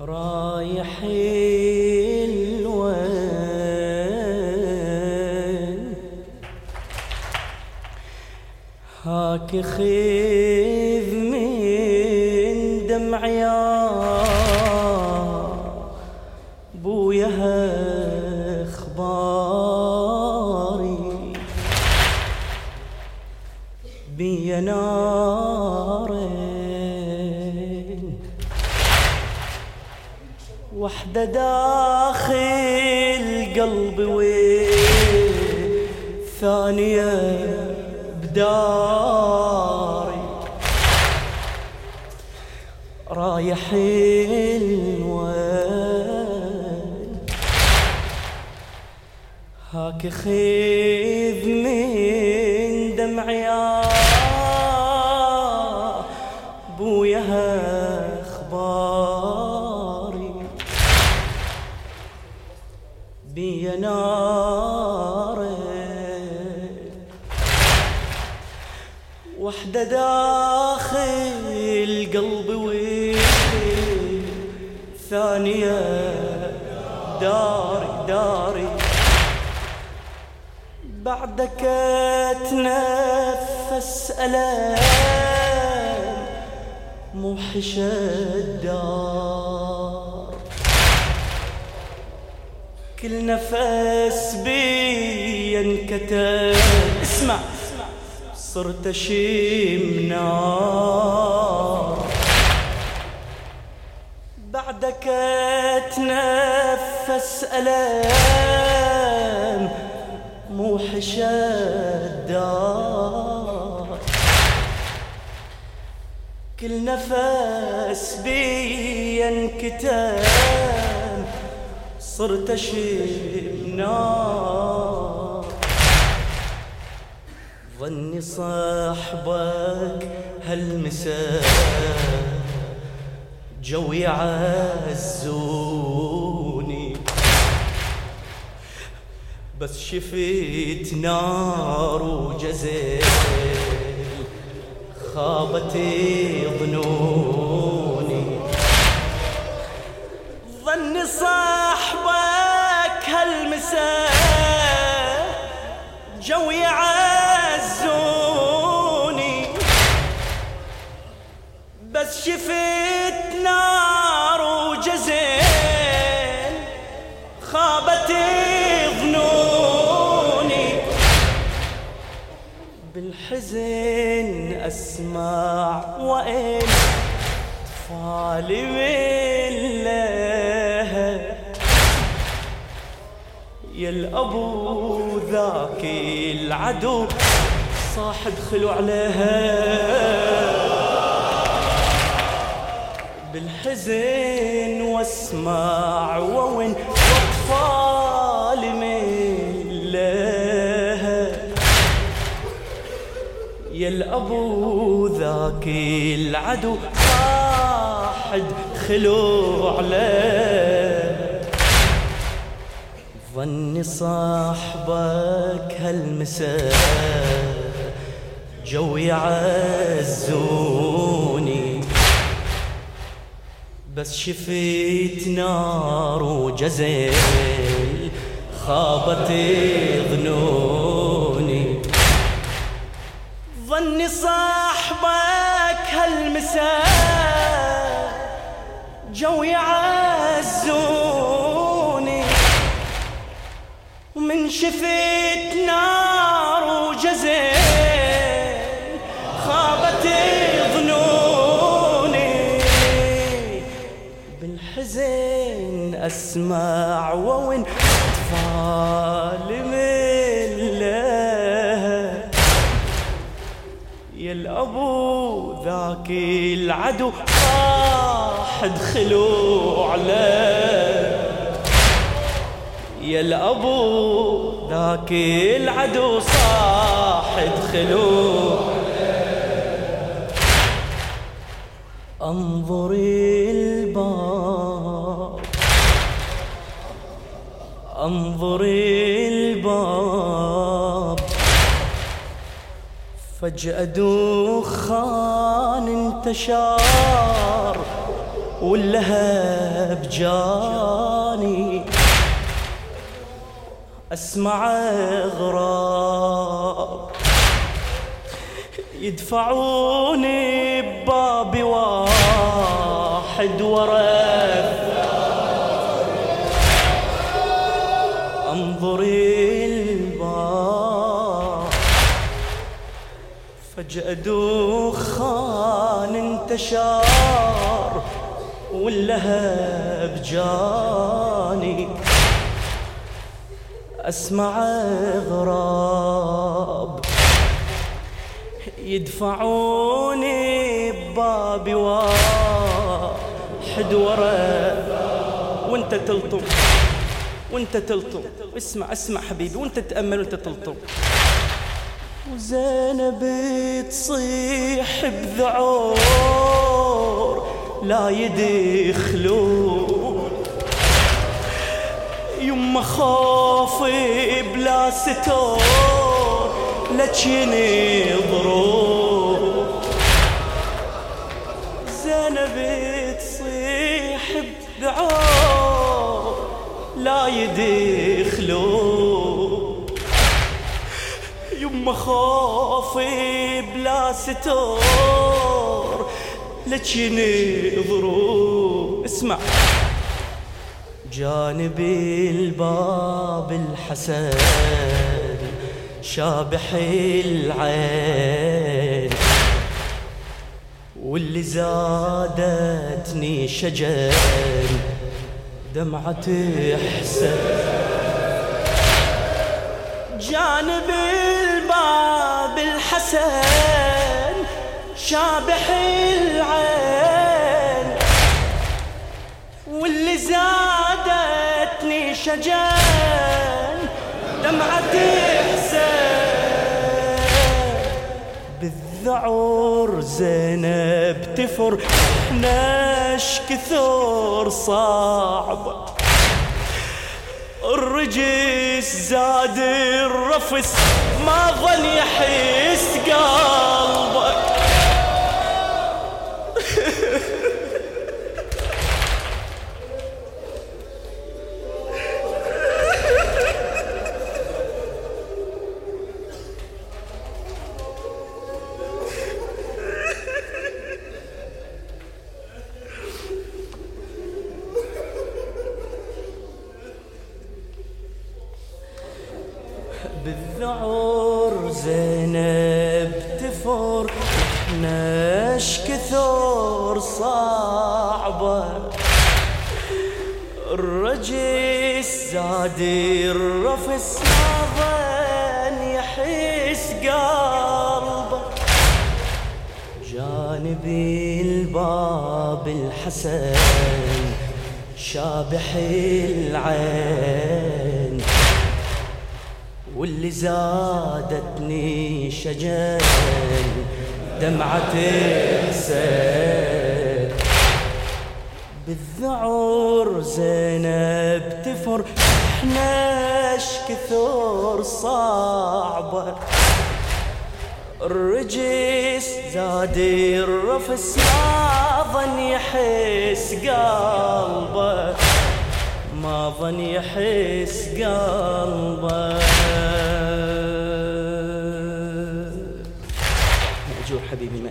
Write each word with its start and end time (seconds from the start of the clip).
رايحين 0.00 1.56
وين 2.66 3.04
هاك 9.04 9.60
خذ 9.60 10.83
وحدة 31.14 31.24
داخل 31.24 32.34
قلبي 33.56 34.04
والثانية 36.24 37.14
بداري. 38.22 38.64
رايحين 43.10 44.62
وين 45.02 46.14
هاك 49.72 50.08
خذ 50.08 51.23
وحدة 69.44 69.82
داخل 69.82 71.36
قلبي 72.14 72.54
والثانية 74.94 75.80
داري 77.20 77.90
داري. 78.08 78.68
بعدك 80.84 81.62
اتنفس 82.30 84.10
ألم 84.10 84.78
موحش 87.14 87.78
الدار 87.78 89.14
كل 93.02 93.26
نفس 93.26 94.34
بي 94.44 95.60
انكتب 95.60 96.56
اسمع. 97.02 97.38
صرت 98.54 98.86
اشم 98.86 100.08
نار. 100.08 101.98
بعدك 104.52 105.08
اتنفس 105.76 107.44
ألم 107.58 108.82
موحش 110.50 111.18
الدار 111.98 112.68
كل 116.60 116.84
نفس 116.84 118.14
بي 118.24 119.28
انكتم 119.28 120.22
صرت 122.00 122.50
اشم 122.50 123.76
نار. 123.76 124.73
ظني 127.84 128.20
صاحبك 128.20 130.08
هالمساء. 130.46 131.44
جو 133.62 133.92
يعزوني 133.92 135.26
بس 139.60 139.78
شفت 139.78 140.94
نار 140.94 142.02
وجزل 142.02 143.04
خابت 145.14 145.72
ظنوني. 146.58 148.24
ظني 150.64 151.06
صاحبك 151.06 153.02
هالمساء. 153.08 154.14
جو 156.22 156.50
يعزوني 156.50 156.93
شفت 162.24 163.34
نار 163.44 164.40
وجزل 164.42 165.44
خابت 167.42 168.12
ظنوني 169.00 170.66
بالحزن 172.94 174.52
أسمع 174.66 175.84
وين 176.00 176.62
اطفالي 177.64 178.62
من 178.62 179.84
لها 179.84 181.10
يا 183.74 183.90
الأبو 183.90 185.18
ذاك 185.30 185.84
العدو 185.84 187.06
صاح 187.96 188.16
ادخلوا 188.26 188.72
عليها 188.72 190.63
بالحزن 193.34 194.80
واسمع 194.82 196.18
وين 196.18 196.74
واطفال 197.50 198.76
من 198.76 199.02
لها 199.92 201.22
يا 203.72 203.88
الأبو 203.88 205.06
ذاك 205.06 205.66
العدو 205.66 206.76
صاح 206.94 208.34
ادخلوا 208.34 209.70
عليه 209.70 211.40
ظني 213.36 213.82
صاحبك 213.82 215.70
هالمساء. 215.80 216.74
جو 218.66 218.96
يعزوني 218.96 220.54
بس 223.96 224.16
شفت 224.16 225.28
نار 225.28 226.22
وجزل 226.22 227.14
خابت 228.66 229.32
ظنوني. 230.10 231.82
ظني 233.66 234.08
صاحبك 234.08 235.84
هالمساء 235.92 236.84
جو 239.12 239.42
يعزوني. 239.42 240.74
ومن 244.16 244.50
شفت 244.50 245.13
اسمع 256.34 257.12
وين 257.12 257.64
اطفال 258.30 259.48
من 259.66 260.78
لها 260.78 262.30
يا 264.16 264.32
الأبو 264.32 265.54
ذاك 265.64 266.10
العدو 266.10 267.10
راح 267.10 268.64
ادخلوا 268.64 269.84
عليه. 269.86 271.14
يا 273.02 273.20
الأبو 273.20 274.68
ذاك 274.70 275.12
العدو 275.12 276.20
صاح 276.20 277.38
ادخلوا 277.38 278.60
انظري 282.22 283.50
الباب 283.50 284.44
انظري 288.44 289.28
الباب. 289.28 291.20
فجأة 293.40 293.84
دخان 293.84 295.06
انتشار 295.88 297.78
واللهب 298.62 300.06
جاني. 300.10 301.84
أسمع 304.12 304.80
غراب 305.38 307.08
يدفعوني 309.00 310.82
ببابي 310.82 311.62
واحد 311.62 312.02
ورا 313.62 314.93
انظر 318.84 319.00
الباب 319.64 321.64
فجأة 323.76 324.12
دخان 324.12 326.16
انتشار 326.16 328.02
واللهب 328.72 330.22
جاني 330.24 331.88
أسمع 334.00 334.64
غراب 335.28 337.00
يدفعوني 338.78 340.92
ببابي 340.92 341.74
واحد 341.74 342.14
ورا 343.92 344.74
وانت 345.70 345.94
تلطم. 345.94 346.40
وانت 347.54 347.76
تلطم 347.76 348.22
اسمع 348.56 348.92
اسمع 348.92 349.20
حبيبي 349.20 349.56
وانت 349.56 349.78
تأمل 349.78 350.18
وانت 350.18 350.34
تلطم 350.34 350.74
وزينب 352.32 353.20
تصيح 353.90 355.04
بذعور 355.06 356.04
لا 357.84 358.08
يدخلون. 358.10 359.64
يما 362.40 362.82
خوفي 362.82 364.42
بلا 364.42 364.90
ستور 364.90 365.58
لك 366.98 367.26
ينظروا 368.06 368.84
زينب 372.04 372.56
تصيح 373.18 374.22
بذعور 374.80 375.43
لا 377.04 377.26
يدخلوا 377.28 378.94
يما 381.60 381.92
خوفي 381.92 383.60
بلا 383.60 384.12
ستور 384.12 386.06
لك 386.66 386.96
ينظروا 386.96 388.24
اسمع. 389.04 389.38
جانب 391.12 391.80
الباب 391.80 393.52
الحسن 393.52 394.30
شابح 396.02 396.72
العين. 397.24 399.10
واللي 401.02 401.42
زادتني 401.42 402.68
شجر 403.48 404.14
دمعة 405.74 406.26
حسن 407.00 407.36
جانب 410.20 410.88
الباب 410.90 412.58
الحسن 412.58 414.34
شابح 414.96 415.70
العين. 416.20 417.86
واللي 419.70 420.18
زادتني 420.18 422.14
شجر 422.14 422.70
دمعة 424.44 424.94
حسن 425.52 426.04
بالذعور 428.60 430.00
زينب 430.00 431.34
تفر 431.36 431.78
احناش 433.14 433.40
كثر 433.48 434.50
صعب. 434.50 435.88
الرجس 437.64 438.96
زاد 438.96 439.58
الرفس 439.58 440.74
ما 441.26 441.54
ظل 441.62 441.84
يحس 441.96 442.94
قلبك 443.06 443.63
احناش 475.54 475.80
كثر 475.80 477.00
صعبة. 477.00 478.64
الرجس 480.72 482.32
زاد 482.32 482.80
الرفس 482.80 484.18
ما 484.18 484.66
ظن 484.76 485.82
يحس 485.82 486.92
قلبه. 486.92 488.40
جانبي 490.12 491.40
الباب 491.40 492.68
الحسن 492.68 493.54
شابح 494.96 495.74
العين. 496.34 498.22
واللي 499.96 500.30
زادتني 500.30 502.30
شجن 502.30 502.98
دمعة 504.44 504.94
حسين 505.68 507.28
بالذعور 508.86 510.20
زينب 510.20 511.62
تفر 511.64 512.04
احناش 512.18 513.64
كثر 513.88 514.82
صعبة 514.82 516.34
الرجس 518.02 519.26
زاد 519.54 519.96
الرفس 519.96 521.18
ما 521.18 522.04
ظن 522.12 522.38
يحس 522.38 523.54
قلبه. 523.54 525.14
ما 526.22 526.52
ظن 526.60 526.80
يحس 526.80 527.88
قلبه. 527.88 529.38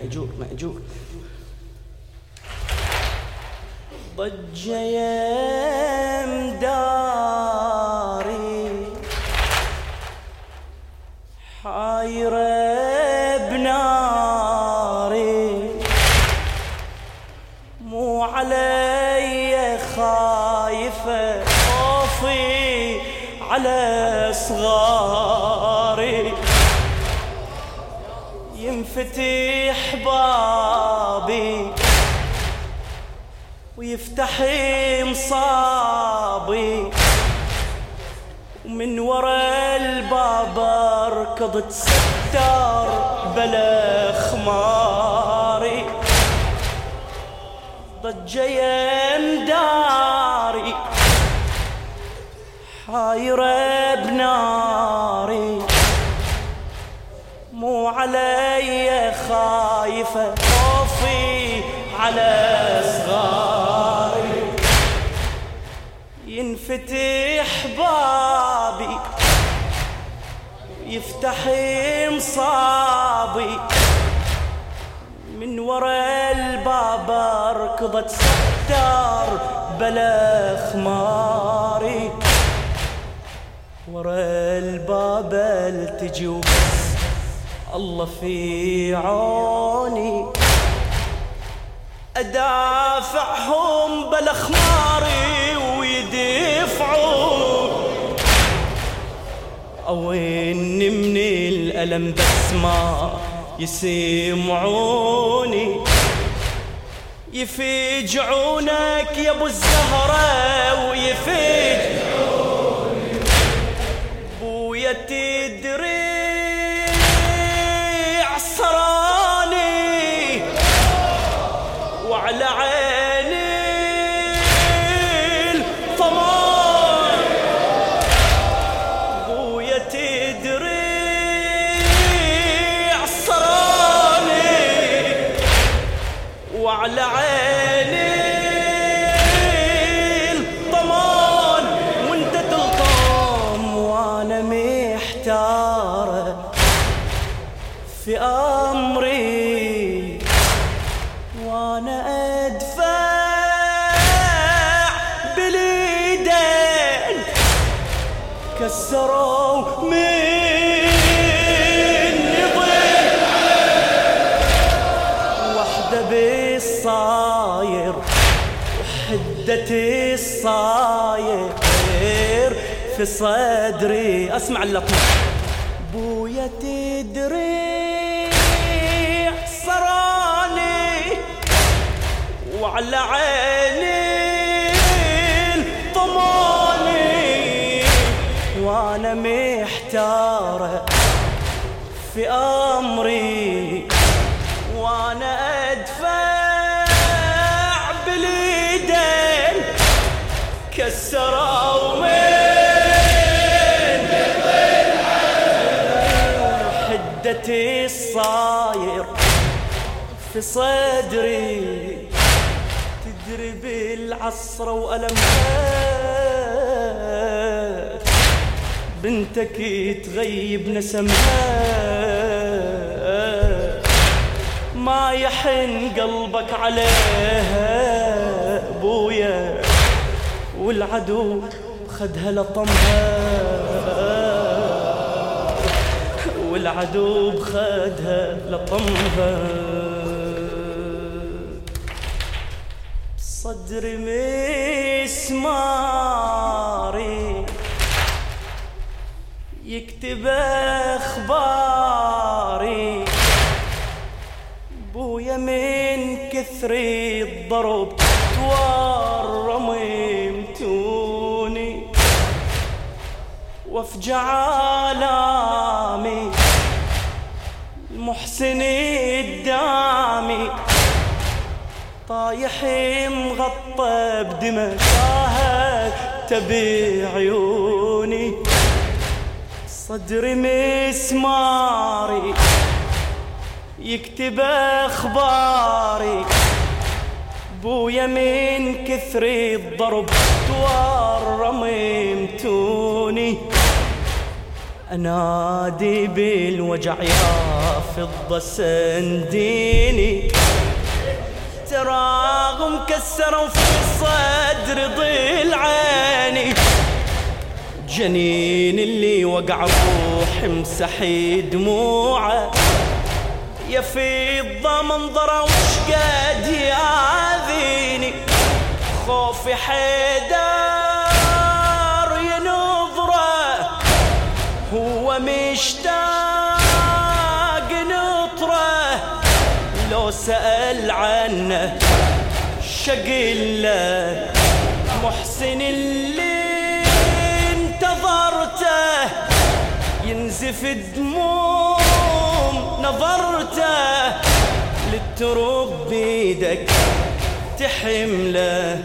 مأجور 0.04 0.30
مأجور 0.40 0.82
ضج 4.18 4.68
يم 4.68 6.60
داري. 6.62 7.54
حايرة 11.64 13.38
بناري. 13.50 15.42
مو 17.82 18.24
علي 18.24 19.78
خايفة 19.96 21.46
خوفي 21.46 23.00
على 23.42 24.32
صغاري. 24.34 26.34
ينفتح 28.56 29.63
ويفتح 33.94 34.42
مصابي 35.02 36.92
ومن 38.66 39.00
ورا 39.00 39.76
الباب 39.76 40.60
اركض 40.60 41.70
ستار 41.70 42.88
بلا 43.36 44.12
خماري. 44.12 45.86
ضجة 48.04 48.44
يم 48.44 49.46
داري 49.46 50.76
حايرة 52.88 53.96
بناري. 53.96 55.62
مو 57.54 57.88
علي 57.88 59.14
خايفة 59.30 60.36
خوفي 60.36 61.62
على 62.00 62.73
ينفتح 66.74 67.68
بابي 67.78 68.98
يفتح 70.86 71.38
مصابي 72.12 73.60
من 75.40 75.60
ورا 75.60 76.32
الباب 76.32 77.12
ركضت 77.58 78.10
ستار 78.10 79.40
بلا 79.80 80.70
خماري. 80.72 82.12
ورا 83.92 84.14
الباب 84.58 85.34
التجي 85.34 86.28
وبس 86.28 86.84
الله 87.74 88.08
في 88.22 88.96
عوني. 88.96 90.26
أدافعهم 92.18 94.10
بلا 94.10 94.34
خماري. 94.34 95.43
ويدفعوا 96.74 97.70
أو 99.88 100.12
إني 100.12 100.90
من 100.90 101.18
الألم 101.18 102.14
بس 102.14 102.54
ما 102.54 103.14
يسمعوني. 103.60 104.96
يفجعونك 107.34 109.18
يا 109.18 109.32
أبو 109.32 109.46
الزهرة. 109.46 110.73
محتاره 145.24 146.52
في 148.06 148.18
امري 148.20 148.53
في 173.04 173.10
صدري 173.10 174.36
أسمع 174.36 174.64
اللطمة 174.64 174.98
بويا 175.94 176.50
تدري 176.62 178.30
صراني 179.66 181.18
وعلى 182.60 182.98
عيني 182.98 184.14
طماني 185.96 187.84
وأنا 188.62 189.14
محتاره 189.14 190.86
في 192.14 192.30
امري 192.30 192.63
في 210.34 210.42
صدري. 210.42 211.98
تدري 213.06 213.52
بالعصر 213.64 214.70
وألمها 214.70 215.74
بنتك 219.04 219.58
تغيب 220.06 220.70
نسمها. 220.70 221.44
ما 224.76 225.12
يحن 225.12 225.92
قلبك 226.00 226.54
عليها 226.54 227.70
أبويا. 228.70 229.62
والعدو 230.60 231.42
خدها 232.00 232.32
لطمها. 232.32 233.20
والعدو 236.52 237.32
بخدها 237.32 238.38
لطمها. 238.50 239.73
صدري 243.44 243.96
مسماري. 245.04 246.56
يكتب 249.66 250.28
أخباري. 250.98 253.06
بويا 254.94 255.38
من 255.38 256.30
كثر 256.30 256.72
الضرب 256.72 257.96
تورم 258.36 259.74
يمتوني 260.24 261.88
وافجع 263.70 264.24
آلامي 264.92 266.32
محسن 267.92 268.62
الدامي. 268.62 270.50
طايح 272.14 272.64
مغطى 273.10 274.24
بدمه 274.24 274.78
شاهدت 274.78 276.34
بعيوني 276.50 278.34
صدري 279.68 280.36
مسماري 280.36 282.34
يكتب 283.80 284.40
أخباري. 284.86 286.26
بويا 287.64 288.08
من 288.08 288.86
كثر 288.86 289.24
الضرب 289.24 290.10
تورم 290.48 291.66
يمتوني 291.66 293.38
أنادي 294.92 296.08
بالوجع 296.08 296.96
يا 297.02 297.82
فضة 297.98 298.40
سنديني. 298.40 300.43
تراهم 301.84 302.86
كسروا 302.86 303.48
في 303.48 303.60
الصدر 303.60 304.88
ضل 304.88 305.54
عيني. 305.54 306.54
جنين 307.90 308.80
اللي 308.80 309.26
وقع 309.26 309.62
روح 309.62 310.44
مسحي 310.44 311.42
دموعه. 311.42 312.52
يا 313.70 313.82
فضة 313.82 314.82
منظره 314.82 315.44
وش 315.44 315.78
قد 315.88 316.48
ياذيني؟ 316.48 318.14
خوفي 319.08 319.56
حيدر 319.56 320.34
ينظره 322.22 323.70
هو 324.74 325.20
مشتاق 325.20 325.83
لو 330.04 330.12
سأل 330.12 330.92
عنه. 330.92 331.78
شقله 332.86 334.32
محسن 335.04 335.62
اللي 335.62 336.84
انتظرته. 337.52 339.10
ينزف 340.06 340.78
دموم 340.96 342.56
نظرته. 342.84 343.74
للترب 344.94 345.90
بيدك 345.90 346.70
تحمله 347.60 348.80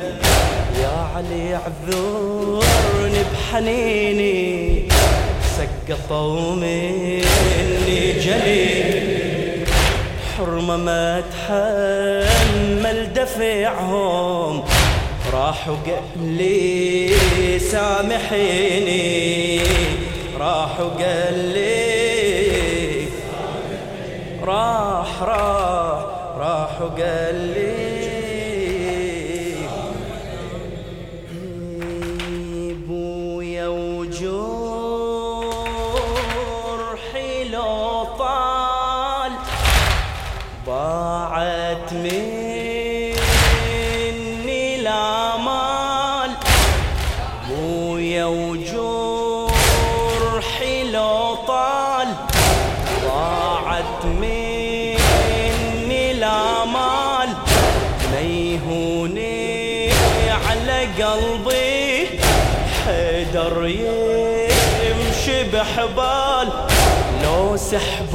يا 0.82 1.08
علي 1.16 1.54
اعذرني 1.54 3.22
بحنيني. 3.32 4.88
سقطوا 5.58 6.54
مني 6.54 7.22
جليل 8.12 9.27
حرمة 10.38 10.76
ما 10.76 11.20
تحمل 11.20 13.12
دفعهم 13.12 14.62
راح 15.32 15.68
وقال 15.68 16.02
لي 16.16 17.58
سامحيني. 17.58 19.18
راح 20.40 20.80
وقال 20.80 21.34
لي 21.34 23.06
راح 24.42 25.22
راح 25.22 26.04
راح 26.38 26.82
وقال 26.82 27.34
لي 27.34 27.98
بويا 32.88 33.68
وجرحي 33.68 34.57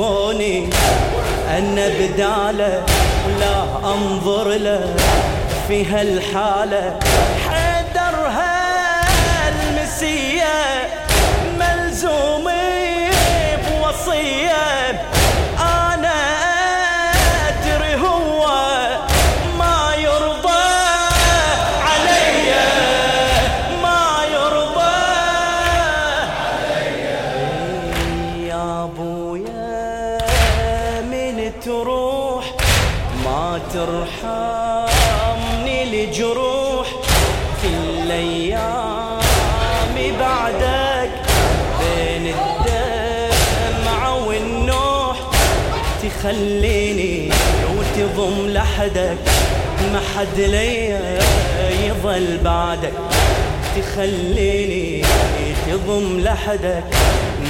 سحبوني 0.03 0.69
أنا 1.57 1.87
بداله 1.87 2.83
ولا 3.25 3.65
أنظر 3.95 4.47
له 4.47 4.95
في 5.67 5.85
هالحالة. 5.85 6.99
حيدر 7.49 8.27
هالمسية 9.19 10.32
ترحمني 34.23 35.79
لجروح 35.85 36.87
في 37.61 37.67
الأيام 37.67 39.19
بعدك 40.19 41.11
بين 41.79 42.25
الدمع 42.35 44.09
والنوح 44.09 45.17
تخليني 46.03 47.29
وتضم 47.77 48.47
لحدك. 48.47 49.17
ما 49.93 50.01
حد 50.15 50.37
ليا 50.39 51.19
يظل 51.85 52.37
بعدك. 52.43 52.93
تخليني 53.77 55.05
تضم 55.67 56.19
لحدك. 56.19 56.83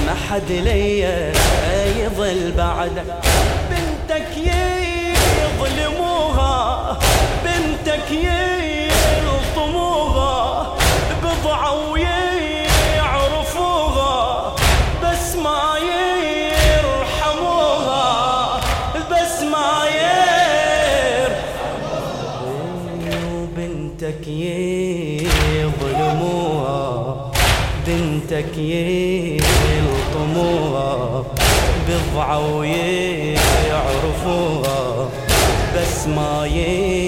ما 0.06 0.14
حد 0.30 0.50
ليا 0.50 1.32
يظل 1.98 2.52
بعدك. 2.56 3.04
بنتك 3.70 4.30
يظلمون 4.36 4.73
يلطموها 9.24 10.66
بضعة 11.22 11.72
ويعرفوها 11.92 13.34
بس 15.04 15.36
ما 15.36 15.62
يرحموها 16.74 18.06
بس 19.10 19.34
ما 19.42 19.70
يرحموها. 19.86 21.44
بنتك 23.56 24.28
يظلموها 25.56 26.82
بنتك 27.86 28.58
يلطموها 29.76 31.24
بضعة 31.88 32.38
ويعرفوها 32.56 33.98
بس 35.76 36.06
ما 36.06 36.46
يرحموها 36.46 37.03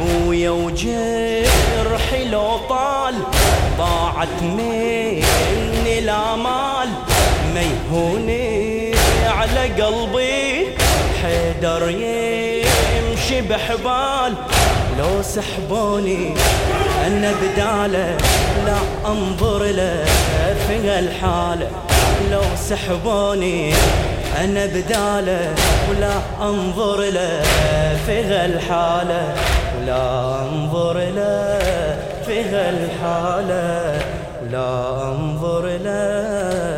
بويا 0.00 0.50
وجرحي 0.50 2.24
لو 2.30 2.58
طال 2.68 3.14
ضاعت 3.78 4.42
مني 4.42 5.98
الامال 5.98 6.88
ما 7.54 7.62
يهوني 7.62 8.94
على 9.26 9.82
قلبي 9.82 10.76
حيدر 11.22 11.90
يمشي 11.90 13.40
بحبال. 13.40 14.34
لو 14.98 15.22
سحبوني 15.22 16.34
أنا 17.06 17.32
بداله 17.42 18.16
لا 18.66 18.78
أنظر 19.06 19.62
له 19.62 20.04
في 20.68 20.88
هالحالة. 20.88 21.70
لو 22.32 22.42
سحبوني 22.56 23.74
أنا 24.44 24.66
بدالة 24.66 25.54
ولا 25.90 26.12
أنظر 26.42 27.00
له 27.00 27.42
في 28.06 28.22
هالحالة. 28.24 29.34
ولا 29.78 30.40
أنظر 30.40 30.98
له 30.98 31.58
في 32.26 32.42
هالحالة. 32.42 34.00
ولا 34.42 34.68
أنظر 35.08 35.66
له 35.84 36.71